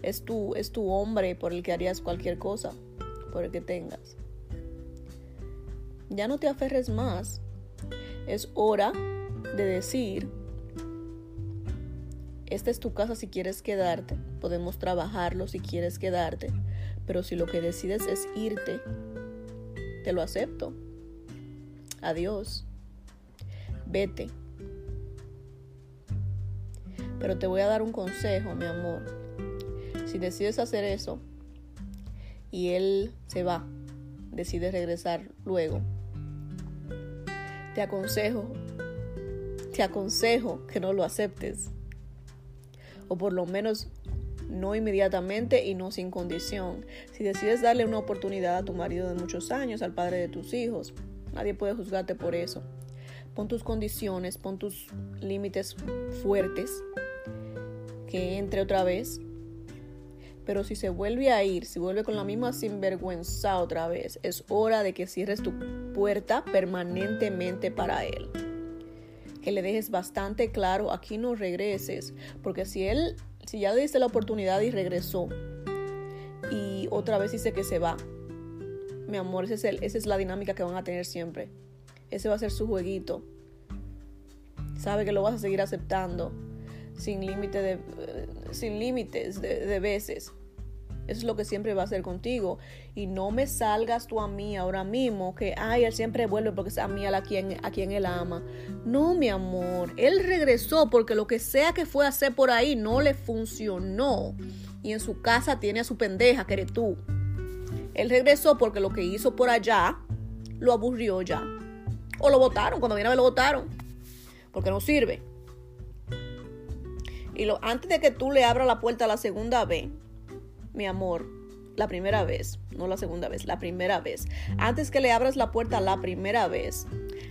Es 0.01 0.25
tu, 0.25 0.55
es 0.55 0.71
tu 0.71 0.89
hombre 0.89 1.35
por 1.35 1.53
el 1.53 1.61
que 1.61 1.71
harías 1.71 2.01
cualquier 2.01 2.39
cosa, 2.39 2.71
por 3.31 3.43
el 3.43 3.51
que 3.51 3.61
tengas. 3.61 4.15
Ya 6.09 6.27
no 6.27 6.39
te 6.39 6.47
aferres 6.47 6.89
más. 6.89 7.41
Es 8.27 8.49
hora 8.53 8.91
de 9.55 9.65
decir, 9.65 10.29
esta 12.47 12.69
es 12.69 12.79
tu 12.79 12.93
casa 12.93 13.15
si 13.15 13.27
quieres 13.27 13.61
quedarte, 13.61 14.17
podemos 14.39 14.77
trabajarlo 14.77 15.47
si 15.47 15.59
quieres 15.59 15.99
quedarte, 15.99 16.51
pero 17.05 17.23
si 17.23 17.35
lo 17.35 17.45
que 17.45 17.61
decides 17.61 18.05
es 18.07 18.27
irte, 18.35 18.81
te 20.03 20.13
lo 20.13 20.21
acepto. 20.21 20.73
Adiós. 22.01 22.65
Vete. 23.85 24.27
Pero 27.19 27.37
te 27.37 27.47
voy 27.47 27.61
a 27.61 27.67
dar 27.67 27.81
un 27.81 27.91
consejo, 27.91 28.55
mi 28.55 28.65
amor. 28.65 29.03
Si 30.07 30.17
decides 30.17 30.59
hacer 30.59 30.83
eso 30.83 31.19
y 32.51 32.69
él 32.69 33.13
se 33.27 33.43
va, 33.43 33.65
decide 34.31 34.71
regresar 34.71 35.29
luego, 35.45 35.81
te 37.75 37.81
aconsejo, 37.81 38.51
te 39.71 39.83
aconsejo 39.83 40.65
que 40.67 40.79
no 40.79 40.93
lo 40.93 41.03
aceptes 41.03 41.71
o 43.07 43.17
por 43.17 43.33
lo 43.33 43.45
menos 43.45 43.87
no 44.49 44.73
inmediatamente 44.75 45.65
y 45.65 45.75
no 45.75 45.91
sin 45.91 46.11
condición. 46.11 46.85
Si 47.11 47.23
decides 47.23 47.61
darle 47.61 47.85
una 47.85 47.97
oportunidad 47.97 48.57
a 48.57 48.63
tu 48.63 48.73
marido 48.73 49.09
de 49.09 49.15
muchos 49.15 49.51
años, 49.51 49.81
al 49.81 49.93
padre 49.93 50.17
de 50.17 50.27
tus 50.29 50.53
hijos, 50.53 50.93
nadie 51.33 51.53
puede 51.53 51.73
juzgarte 51.73 52.15
por 52.15 52.35
eso. 52.35 52.61
Pon 53.35 53.47
tus 53.47 53.63
condiciones, 53.63 54.37
pon 54.37 54.57
tus 54.57 54.87
límites 55.19 55.75
fuertes, 56.21 56.83
que 58.07 58.37
entre 58.37 58.61
otra 58.61 58.83
vez. 58.83 59.19
Pero 60.45 60.63
si 60.63 60.75
se 60.75 60.89
vuelve 60.89 61.31
a 61.31 61.43
ir, 61.43 61.65
si 61.65 61.79
vuelve 61.79 62.03
con 62.03 62.15
la 62.15 62.23
misma 62.23 62.53
sinvergüenza 62.53 63.57
otra 63.57 63.87
vez, 63.87 64.19
es 64.23 64.43
hora 64.49 64.83
de 64.83 64.93
que 64.93 65.07
cierres 65.07 65.41
tu 65.41 65.51
puerta 65.93 66.45
permanentemente 66.45 67.71
para 67.71 68.05
él 68.05 68.50
que 69.41 69.51
le 69.51 69.61
dejes 69.61 69.89
bastante 69.89 70.51
claro, 70.51 70.91
aquí 70.91 71.17
no 71.17 71.35
regreses, 71.35 72.13
porque 72.43 72.65
si 72.65 72.87
él, 72.87 73.15
si 73.45 73.59
ya 73.59 73.73
le 73.73 73.81
diste 73.81 73.99
la 73.99 74.05
oportunidad 74.05 74.61
y 74.61 74.71
regresó, 74.71 75.29
y 76.51 76.87
otra 76.91 77.17
vez 77.17 77.31
dice 77.31 77.53
que 77.53 77.63
se 77.63 77.79
va, 77.79 77.97
mi 79.07 79.17
amor, 79.17 79.45
ese 79.45 79.55
es 79.55 79.63
el, 79.63 79.83
esa 79.83 79.97
es 79.97 80.05
la 80.05 80.17
dinámica 80.17 80.53
que 80.53 80.63
van 80.63 80.75
a 80.75 80.83
tener 80.83 81.05
siempre. 81.05 81.49
Ese 82.09 82.29
va 82.29 82.35
a 82.35 82.39
ser 82.39 82.51
su 82.51 82.67
jueguito. 82.67 83.23
Sabe 84.77 85.05
que 85.05 85.11
lo 85.11 85.21
vas 85.21 85.35
a 85.35 85.37
seguir 85.37 85.61
aceptando 85.61 86.31
sin 86.97 87.19
de, 87.21 87.71
eh, 87.73 88.79
límites 88.79 89.41
de 89.41 89.79
veces. 89.79 90.33
Eso 91.11 91.19
es 91.19 91.23
lo 91.25 91.35
que 91.35 91.43
siempre 91.43 91.73
va 91.73 91.81
a 91.81 91.85
hacer 91.85 92.03
contigo. 92.03 92.57
Y 92.95 93.05
no 93.05 93.31
me 93.31 93.45
salgas 93.45 94.07
tú 94.07 94.21
a 94.21 94.29
mí 94.29 94.55
ahora 94.55 94.85
mismo 94.85 95.35
que, 95.35 95.53
ay, 95.57 95.83
él 95.83 95.91
siempre 95.91 96.25
vuelve 96.25 96.53
porque 96.53 96.69
es 96.69 96.77
a 96.77 96.87
mí 96.87 97.05
a, 97.05 97.21
quien, 97.21 97.57
a 97.65 97.69
quien 97.69 97.91
él 97.91 98.05
ama. 98.05 98.41
No, 98.85 99.13
mi 99.13 99.27
amor. 99.27 99.91
Él 99.97 100.23
regresó 100.23 100.89
porque 100.89 101.13
lo 101.13 101.27
que 101.27 101.39
sea 101.39 101.73
que 101.73 101.85
fue 101.85 102.05
a 102.05 102.09
hacer 102.09 102.33
por 102.33 102.49
ahí 102.49 102.77
no 102.77 103.01
le 103.01 103.13
funcionó. 103.13 104.35
Y 104.83 104.93
en 104.93 105.01
su 105.01 105.21
casa 105.21 105.59
tiene 105.59 105.81
a 105.81 105.83
su 105.83 105.97
pendeja, 105.97 106.45
que 106.45 106.53
eres 106.53 106.71
tú. 106.71 106.95
Él 107.93 108.09
regresó 108.09 108.57
porque 108.57 108.79
lo 108.79 108.91
que 108.91 109.03
hizo 109.03 109.35
por 109.35 109.49
allá 109.49 109.99
lo 110.59 110.71
aburrió 110.71 111.21
ya. 111.21 111.43
O 112.19 112.29
lo 112.29 112.39
votaron, 112.39 112.79
cuando 112.79 112.95
viene 112.95 113.07
a 113.07 113.11
ver 113.11 113.17
lo 113.17 113.23
votaron. 113.23 113.67
Porque 114.53 114.69
no 114.69 114.79
sirve. 114.79 115.21
Y 117.35 117.43
lo, 117.43 117.59
antes 117.61 117.89
de 117.89 117.99
que 117.99 118.11
tú 118.11 118.31
le 118.31 118.45
abras 118.45 118.65
la 118.65 118.79
puerta 118.79 119.07
la 119.07 119.17
segunda 119.17 119.65
vez, 119.65 119.89
mi 120.73 120.85
amor, 120.85 121.25
la 121.75 121.87
primera 121.87 122.23
vez, 122.23 122.59
no 122.75 122.87
la 122.87 122.97
segunda 122.97 123.29
vez, 123.29 123.45
la 123.45 123.59
primera 123.59 123.99
vez. 123.99 124.25
Antes 124.57 124.91
que 124.91 125.01
le 125.01 125.11
abras 125.11 125.35
la 125.35 125.51
puerta 125.51 125.81
la 125.81 125.99
primera 126.01 126.47
vez, 126.47 126.85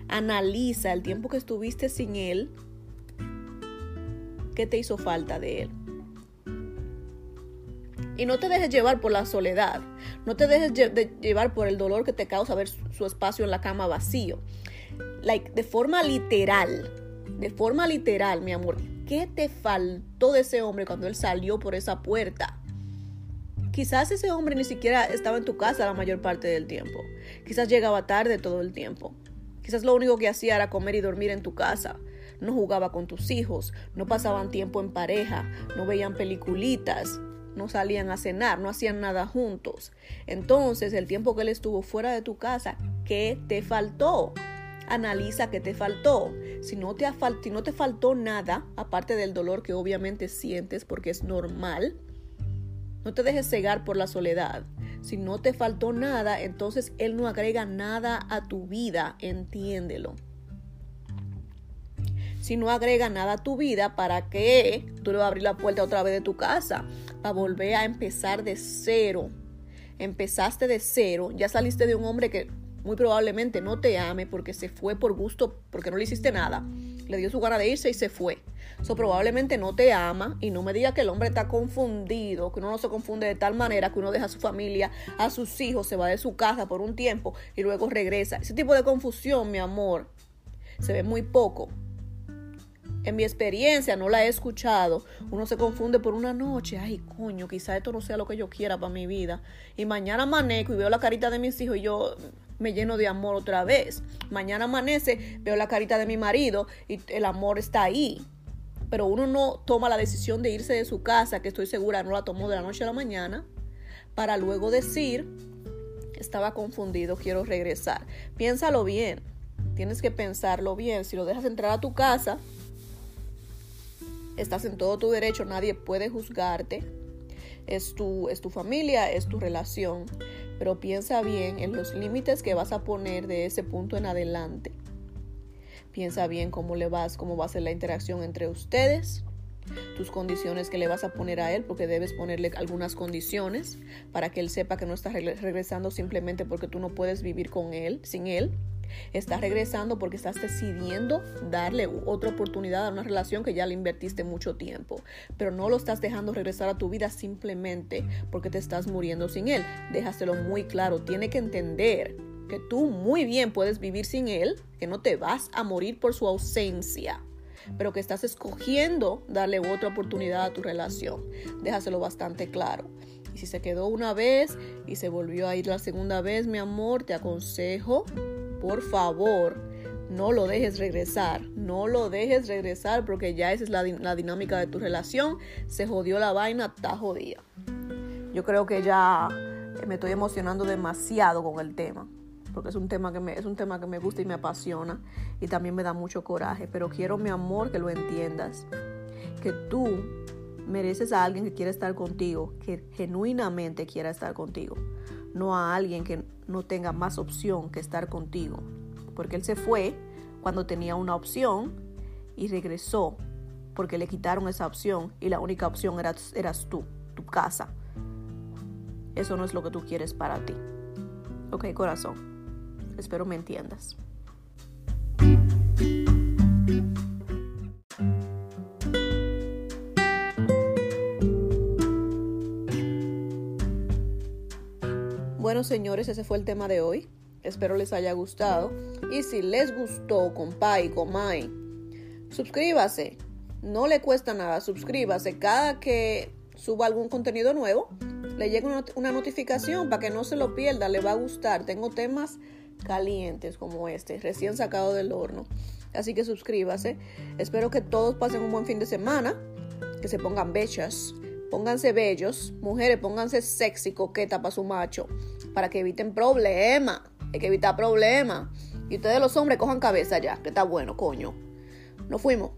analiza 0.08 0.92
el 0.92 1.02
tiempo 1.02 1.28
que 1.28 1.36
estuviste 1.36 1.88
sin 1.88 2.16
él, 2.16 2.50
qué 4.54 4.66
te 4.66 4.78
hizo 4.78 4.98
falta 4.98 5.38
de 5.38 5.62
él. 5.62 5.70
Y 8.16 8.26
no 8.26 8.38
te 8.38 8.48
dejes 8.48 8.68
llevar 8.68 9.00
por 9.00 9.12
la 9.12 9.24
soledad, 9.24 9.80
no 10.26 10.36
te 10.36 10.46
dejes 10.46 10.72
llevar 11.20 11.54
por 11.54 11.68
el 11.68 11.78
dolor 11.78 12.04
que 12.04 12.12
te 12.12 12.26
causa 12.26 12.54
ver 12.54 12.68
su 12.68 13.06
espacio 13.06 13.44
en 13.44 13.50
la 13.50 13.60
cama 13.60 13.86
vacío. 13.86 14.40
Like, 15.22 15.52
de 15.52 15.62
forma 15.62 16.02
literal, 16.02 16.90
de 17.38 17.50
forma 17.50 17.86
literal, 17.86 18.42
mi 18.42 18.52
amor, 18.52 18.76
¿qué 19.06 19.26
te 19.26 19.48
faltó 19.48 20.32
de 20.32 20.40
ese 20.40 20.60
hombre 20.60 20.84
cuando 20.84 21.06
él 21.06 21.14
salió 21.14 21.58
por 21.58 21.74
esa 21.74 22.02
puerta? 22.02 22.60
Quizás 23.80 24.10
ese 24.10 24.30
hombre 24.30 24.54
ni 24.54 24.64
siquiera 24.64 25.06
estaba 25.06 25.38
en 25.38 25.46
tu 25.46 25.56
casa 25.56 25.86
la 25.86 25.94
mayor 25.94 26.20
parte 26.20 26.46
del 26.46 26.66
tiempo. 26.66 27.00
Quizás 27.46 27.66
llegaba 27.66 28.06
tarde 28.06 28.36
todo 28.36 28.60
el 28.60 28.74
tiempo. 28.74 29.14
Quizás 29.62 29.84
lo 29.84 29.94
único 29.94 30.18
que 30.18 30.28
hacía 30.28 30.56
era 30.56 30.68
comer 30.68 30.96
y 30.96 31.00
dormir 31.00 31.30
en 31.30 31.40
tu 31.40 31.54
casa. 31.54 31.98
No 32.42 32.52
jugaba 32.52 32.92
con 32.92 33.06
tus 33.06 33.30
hijos, 33.30 33.72
no 33.94 34.04
pasaban 34.04 34.50
tiempo 34.50 34.82
en 34.82 34.92
pareja, 34.92 35.50
no 35.78 35.86
veían 35.86 36.14
peliculitas, 36.14 37.20
no 37.56 37.70
salían 37.70 38.10
a 38.10 38.18
cenar, 38.18 38.58
no 38.58 38.68
hacían 38.68 39.00
nada 39.00 39.26
juntos. 39.26 39.92
Entonces, 40.26 40.92
el 40.92 41.06
tiempo 41.06 41.34
que 41.34 41.40
él 41.40 41.48
estuvo 41.48 41.80
fuera 41.80 42.12
de 42.12 42.20
tu 42.20 42.36
casa, 42.36 42.76
¿qué 43.06 43.40
te 43.48 43.62
faltó? 43.62 44.34
Analiza 44.88 45.48
qué 45.48 45.60
te 45.60 45.72
faltó. 45.72 46.34
Si 46.60 46.76
no 46.76 46.94
te, 46.96 47.06
si 47.42 47.48
no 47.48 47.62
te 47.62 47.72
faltó 47.72 48.14
nada, 48.14 48.66
aparte 48.76 49.16
del 49.16 49.32
dolor 49.32 49.62
que 49.62 49.72
obviamente 49.72 50.28
sientes 50.28 50.84
porque 50.84 51.08
es 51.08 51.24
normal, 51.24 51.96
no 53.04 53.14
te 53.14 53.22
dejes 53.22 53.48
cegar 53.48 53.84
por 53.84 53.96
la 53.96 54.06
soledad. 54.06 54.64
Si 55.02 55.16
no 55.16 55.40
te 55.40 55.52
faltó 55.52 55.92
nada, 55.92 56.40
entonces 56.40 56.92
Él 56.98 57.16
no 57.16 57.26
agrega 57.26 57.64
nada 57.64 58.26
a 58.28 58.46
tu 58.46 58.66
vida, 58.66 59.16
entiéndelo. 59.20 60.14
Si 62.40 62.56
no 62.56 62.70
agrega 62.70 63.08
nada 63.08 63.34
a 63.34 63.42
tu 63.42 63.56
vida, 63.56 63.96
¿para 63.96 64.28
qué 64.30 64.86
tú 65.02 65.12
le 65.12 65.18
vas 65.18 65.24
a 65.24 65.28
abrir 65.28 65.42
la 65.42 65.56
puerta 65.56 65.82
otra 65.82 66.02
vez 66.02 66.14
de 66.14 66.20
tu 66.20 66.36
casa? 66.36 66.84
Para 67.22 67.32
volver 67.32 67.74
a 67.74 67.84
empezar 67.84 68.44
de 68.44 68.56
cero. 68.56 69.30
Empezaste 69.98 70.66
de 70.66 70.80
cero, 70.80 71.30
ya 71.34 71.48
saliste 71.48 71.86
de 71.86 71.94
un 71.94 72.04
hombre 72.04 72.30
que 72.30 72.48
muy 72.82 72.96
probablemente 72.96 73.60
no 73.60 73.80
te 73.80 73.98
ame 73.98 74.26
porque 74.26 74.54
se 74.54 74.70
fue 74.70 74.96
por 74.96 75.12
gusto, 75.12 75.62
porque 75.70 75.90
no 75.90 75.98
le 75.98 76.04
hiciste 76.04 76.32
nada. 76.32 76.64
Le 77.10 77.16
dio 77.16 77.28
su 77.28 77.40
gana 77.40 77.58
de 77.58 77.68
irse 77.68 77.90
y 77.90 77.94
se 77.94 78.08
fue. 78.08 78.38
Eso 78.80 78.94
probablemente 78.94 79.58
no 79.58 79.74
te 79.74 79.92
ama 79.92 80.38
y 80.40 80.50
no 80.50 80.62
me 80.62 80.72
diga 80.72 80.94
que 80.94 81.00
el 81.00 81.08
hombre 81.08 81.28
está 81.28 81.48
confundido, 81.48 82.52
que 82.52 82.60
uno 82.60 82.70
no 82.70 82.78
se 82.78 82.88
confunde 82.88 83.26
de 83.26 83.34
tal 83.34 83.54
manera 83.54 83.92
que 83.92 83.98
uno 83.98 84.12
deja 84.12 84.26
a 84.26 84.28
su 84.28 84.38
familia, 84.38 84.92
a 85.18 85.28
sus 85.28 85.60
hijos, 85.60 85.88
se 85.88 85.96
va 85.96 86.06
de 86.06 86.18
su 86.18 86.36
casa 86.36 86.66
por 86.66 86.80
un 86.80 86.94
tiempo 86.94 87.34
y 87.56 87.62
luego 87.62 87.90
regresa. 87.90 88.36
Ese 88.36 88.54
tipo 88.54 88.72
de 88.74 88.84
confusión, 88.84 89.50
mi 89.50 89.58
amor, 89.58 90.06
se 90.78 90.92
ve 90.92 91.02
muy 91.02 91.22
poco. 91.22 91.68
En 93.02 93.16
mi 93.16 93.24
experiencia, 93.24 93.96
no 93.96 94.08
la 94.08 94.24
he 94.24 94.28
escuchado. 94.28 95.04
Uno 95.30 95.46
se 95.46 95.56
confunde 95.56 95.98
por 95.98 96.14
una 96.14 96.32
noche. 96.32 96.78
Ay, 96.78 96.98
coño, 97.16 97.48
quizá 97.48 97.76
esto 97.76 97.92
no 97.92 98.02
sea 98.02 98.18
lo 98.18 98.26
que 98.26 98.36
yo 98.36 98.48
quiera 98.48 98.78
para 98.78 98.92
mi 98.92 99.06
vida. 99.06 99.42
Y 99.76 99.84
mañana 99.84 100.22
amanezco 100.24 100.74
y 100.74 100.76
veo 100.76 100.90
la 100.90 101.00
carita 101.00 101.30
de 101.30 101.38
mis 101.38 101.60
hijos 101.60 101.78
y 101.78 101.80
yo 101.80 102.14
me 102.60 102.72
lleno 102.72 102.96
de 102.96 103.08
amor 103.08 103.34
otra 103.34 103.64
vez. 103.64 104.04
Mañana 104.30 104.66
amanece, 104.66 105.38
veo 105.40 105.56
la 105.56 105.66
carita 105.66 105.98
de 105.98 106.06
mi 106.06 106.16
marido 106.16 106.68
y 106.86 107.00
el 107.08 107.24
amor 107.24 107.58
está 107.58 107.82
ahí 107.82 108.24
pero 108.90 109.06
uno 109.06 109.28
no 109.28 109.62
toma 109.64 109.88
la 109.88 109.96
decisión 109.96 110.42
de 110.42 110.50
irse 110.50 110.74
de 110.74 110.84
su 110.84 111.02
casa, 111.02 111.40
que 111.40 111.48
estoy 111.48 111.66
segura 111.66 112.02
no 112.02 112.10
la 112.10 112.24
tomó 112.24 112.48
de 112.48 112.56
la 112.56 112.62
noche 112.62 112.82
a 112.82 112.88
la 112.88 112.92
mañana, 112.92 113.46
para 114.16 114.36
luego 114.36 114.72
decir, 114.72 115.26
estaba 116.18 116.52
confundido, 116.52 117.16
quiero 117.16 117.44
regresar. 117.44 118.04
Piénsalo 118.36 118.82
bien, 118.82 119.20
tienes 119.76 120.02
que 120.02 120.10
pensarlo 120.10 120.74
bien. 120.74 121.04
Si 121.04 121.16
lo 121.16 121.24
dejas 121.24 121.44
entrar 121.44 121.70
a 121.70 121.80
tu 121.80 121.94
casa, 121.94 122.38
estás 124.36 124.64
en 124.64 124.76
todo 124.76 124.98
tu 124.98 125.10
derecho, 125.10 125.44
nadie 125.44 125.74
puede 125.74 126.08
juzgarte. 126.08 126.82
Es 127.70 127.94
tu, 127.94 128.28
es 128.28 128.40
tu 128.40 128.50
familia, 128.50 129.10
es 129.10 129.26
tu 129.26 129.40
relación, 129.40 130.04
pero 130.58 130.80
piensa 130.80 131.22
bien 131.22 131.58
en 131.58 131.74
los 131.74 131.94
límites 131.94 132.42
que 132.42 132.54
vas 132.54 132.72
a 132.72 132.84
poner 132.84 133.26
de 133.26 133.46
ese 133.46 133.62
punto 133.64 133.96
en 133.96 134.06
adelante. 134.06 134.72
Piensa 135.92 136.26
bien 136.26 136.50
cómo 136.50 136.76
le 136.76 136.88
vas, 136.88 137.16
cómo 137.16 137.36
va 137.36 137.46
a 137.46 137.48
ser 137.48 137.62
la 137.62 137.70
interacción 137.70 138.22
entre 138.22 138.48
ustedes, 138.48 139.24
tus 139.96 140.10
condiciones 140.10 140.68
que 140.70 140.78
le 140.78 140.88
vas 140.88 141.04
a 141.04 141.12
poner 141.12 141.40
a 141.40 141.52
él, 141.52 141.64
porque 141.64 141.86
debes 141.86 142.12
ponerle 142.12 142.52
algunas 142.56 142.94
condiciones 142.94 143.78
para 144.12 144.30
que 144.30 144.40
él 144.40 144.50
sepa 144.50 144.76
que 144.76 144.86
no 144.86 144.94
estás 144.94 145.12
regresando 145.12 145.90
simplemente 145.90 146.44
porque 146.44 146.68
tú 146.68 146.78
no 146.78 146.90
puedes 146.90 147.22
vivir 147.22 147.50
con 147.50 147.72
él, 147.72 148.00
sin 148.02 148.26
él. 148.26 148.52
Estás 149.12 149.40
regresando 149.40 149.98
porque 149.98 150.16
estás 150.16 150.40
decidiendo 150.40 151.22
darle 151.50 151.86
otra 151.86 152.30
oportunidad 152.30 152.86
a 152.86 152.90
una 152.90 153.02
relación 153.02 153.44
que 153.44 153.54
ya 153.54 153.66
le 153.66 153.74
invertiste 153.74 154.24
mucho 154.24 154.56
tiempo, 154.56 155.02
pero 155.36 155.50
no 155.50 155.68
lo 155.68 155.76
estás 155.76 156.00
dejando 156.00 156.32
regresar 156.32 156.68
a 156.68 156.78
tu 156.78 156.88
vida 156.88 157.10
simplemente 157.10 158.06
porque 158.30 158.50
te 158.50 158.58
estás 158.58 158.86
muriendo 158.86 159.28
sin 159.28 159.48
él. 159.48 159.64
Déjaselo 159.92 160.34
muy 160.34 160.64
claro, 160.64 161.00
tiene 161.02 161.30
que 161.30 161.38
entender 161.38 162.16
que 162.48 162.58
tú 162.58 162.86
muy 162.86 163.24
bien 163.24 163.52
puedes 163.52 163.78
vivir 163.78 164.04
sin 164.04 164.28
él, 164.28 164.60
que 164.78 164.86
no 164.86 165.00
te 165.00 165.16
vas 165.16 165.50
a 165.52 165.62
morir 165.62 166.00
por 166.00 166.14
su 166.14 166.26
ausencia, 166.26 167.22
pero 167.78 167.92
que 167.92 168.00
estás 168.00 168.24
escogiendo 168.24 169.24
darle 169.28 169.60
otra 169.60 169.88
oportunidad 169.88 170.44
a 170.44 170.52
tu 170.52 170.60
relación. 170.60 171.24
Déjaselo 171.62 172.00
bastante 172.00 172.50
claro. 172.50 172.90
Y 173.34 173.38
si 173.38 173.46
se 173.46 173.62
quedó 173.62 173.86
una 173.86 174.12
vez 174.14 174.58
y 174.86 174.96
se 174.96 175.08
volvió 175.08 175.46
a 175.46 175.54
ir 175.54 175.68
la 175.68 175.78
segunda 175.78 176.20
vez, 176.20 176.48
mi 176.48 176.58
amor, 176.58 177.04
te 177.04 177.14
aconsejo, 177.14 178.04
por 178.60 178.82
favor, 178.82 179.56
no 180.10 180.32
lo 180.32 180.46
dejes 180.46 180.78
regresar, 180.78 181.42
no 181.54 181.86
lo 181.86 182.10
dejes 182.10 182.48
regresar 182.48 183.04
porque 183.04 183.34
ya 183.34 183.52
esa 183.52 183.64
es 183.64 183.70
la, 183.70 184.14
dinámica 184.14 184.58
de 184.58 184.66
tu 184.66 184.78
relación. 184.78 185.38
Se 185.66 185.86
jodió 185.86 186.18
la 186.18 186.32
vaina, 186.32 186.72
está 186.76 186.96
jodida. 186.96 187.42
Yo 188.34 188.44
creo 188.44 188.66
que 188.66 188.82
ya 188.82 189.28
me 189.86 189.94
estoy 189.94 190.10
emocionando 190.10 190.64
demasiado 190.64 191.42
con 191.42 191.60
el 191.60 191.74
tema 191.74 192.06
porque 192.52 192.70
es 192.70 192.74
un 192.74 192.88
tema 192.88 193.12
que 193.12 193.32
es 193.38 193.44
un 193.44 193.56
tema 193.56 193.80
que 193.80 193.86
me 193.86 193.98
gusta 193.98 194.22
y 194.22 194.24
me 194.24 194.34
apasiona 194.34 195.00
y 195.40 195.46
también 195.46 195.74
me 195.74 195.82
da 195.82 195.92
mucho 195.92 196.24
coraje, 196.24 196.68
pero 196.70 196.88
quiero 196.88 197.16
mi 197.16 197.30
amor 197.30 197.70
que 197.70 197.78
lo 197.78 197.88
entiendas, 197.90 198.66
que 199.42 199.52
tú 199.52 199.86
mereces 200.66 201.12
a 201.12 201.24
alguien 201.24 201.44
que 201.44 201.54
quiera 201.54 201.70
estar 201.70 201.94
contigo, 201.94 202.54
que 202.64 202.82
genuinamente 202.92 203.86
quiera 203.86 204.10
estar 204.10 204.34
contigo, 204.34 204.76
no 205.34 205.56
a 205.56 205.74
alguien 205.74 206.04
que 206.04 206.22
no 206.50 206.64
tenga 206.64 206.92
más 206.92 207.18
opción 207.18 207.70
que 207.70 207.80
estar 207.80 208.08
contigo, 208.08 208.58
porque 209.14 209.36
él 209.36 209.44
se 209.44 209.56
fue 209.56 209.94
cuando 210.42 210.66
tenía 210.66 210.96
una 210.96 211.14
opción 211.14 211.72
y 212.36 212.48
regresó 212.48 213.16
porque 213.74 213.98
le 213.98 214.06
quitaron 214.06 214.48
esa 214.48 214.66
opción 214.66 215.12
y 215.20 215.28
la 215.28 215.40
única 215.40 215.66
opción 215.66 215.98
era, 216.00 216.14
eras 216.34 216.66
tú, 216.68 216.84
tu 217.14 217.24
casa. 217.24 217.68
Eso 219.14 219.36
no 219.36 219.44
es 219.44 219.54
lo 219.54 219.62
que 219.62 219.70
tú 219.70 219.80
quieres 219.80 220.14
para 220.14 220.44
ti. 220.44 220.54
Ok, 221.50 221.72
corazón. 221.72 222.14
Espero 222.96 223.24
me 223.24 223.34
entiendas. 223.34 223.96
Señores, 235.64 236.08
ese 236.08 236.24
fue 236.24 236.38
el 236.38 236.44
tema 236.44 236.68
de 236.68 236.80
hoy. 236.80 237.08
Espero 237.42 237.76
les 237.76 237.92
haya 237.92 238.12
gustado. 238.12 238.72
Y 239.12 239.22
si 239.22 239.42
les 239.42 239.76
gustó, 239.76 240.32
compa 240.34 240.80
y 240.80 240.90
comay, 240.90 241.50
suscríbase. 242.30 243.18
No 243.62 243.86
le 243.86 244.00
cuesta 244.00 244.34
nada, 244.34 244.60
suscríbase. 244.60 245.38
Cada 245.38 245.80
que 245.80 246.34
suba 246.56 246.86
algún 246.86 247.08
contenido 247.08 247.54
nuevo, 247.54 247.88
le 248.38 248.50
llega 248.50 248.84
una 248.94 249.12
notificación 249.12 249.88
para 249.88 250.00
que 250.00 250.10
no 250.10 250.24
se 250.24 250.36
lo 250.36 250.54
pierda. 250.54 250.88
Le 250.88 251.00
va 251.00 251.12
a 251.12 251.16
gustar. 251.16 251.66
Tengo 251.66 251.90
temas 251.90 252.38
calientes 252.84 253.58
como 253.58 253.88
este, 253.88 254.18
recién 254.18 254.56
sacado 254.56 254.94
del 254.94 255.12
horno. 255.12 255.46
Así 255.92 256.14
que 256.14 256.24
suscríbase. 256.24 256.98
Espero 257.38 257.70
que 257.70 257.80
todos 257.80 258.14
pasen 258.14 258.42
un 258.42 258.50
buen 258.50 258.66
fin 258.66 258.78
de 258.78 258.86
semana, 258.86 259.34
que 260.00 260.08
se 260.08 260.18
pongan 260.18 260.52
bellas, 260.52 261.14
pónganse 261.50 261.92
bellos, 261.92 262.52
mujeres, 262.60 262.98
pónganse 262.98 263.42
sexy, 263.42 263.92
coqueta 263.92 264.40
para 264.40 264.54
su 264.54 264.64
macho, 264.64 265.08
para 265.60 265.68
que 265.68 265.80
eviten 265.80 266.14
problemas. 266.14 267.02
Hay 267.34 267.38
que 267.38 267.48
evitar 267.48 267.76
problemas. 267.76 268.48
Y 268.88 268.96
ustedes 268.96 269.20
los 269.20 269.36
hombres 269.36 269.58
cojan 269.58 269.78
cabeza 269.78 270.16
ya, 270.16 270.38
que 270.42 270.48
está 270.48 270.62
bueno, 270.62 270.96
coño. 270.96 271.34
Nos 272.08 272.22
fuimos. 272.22 272.52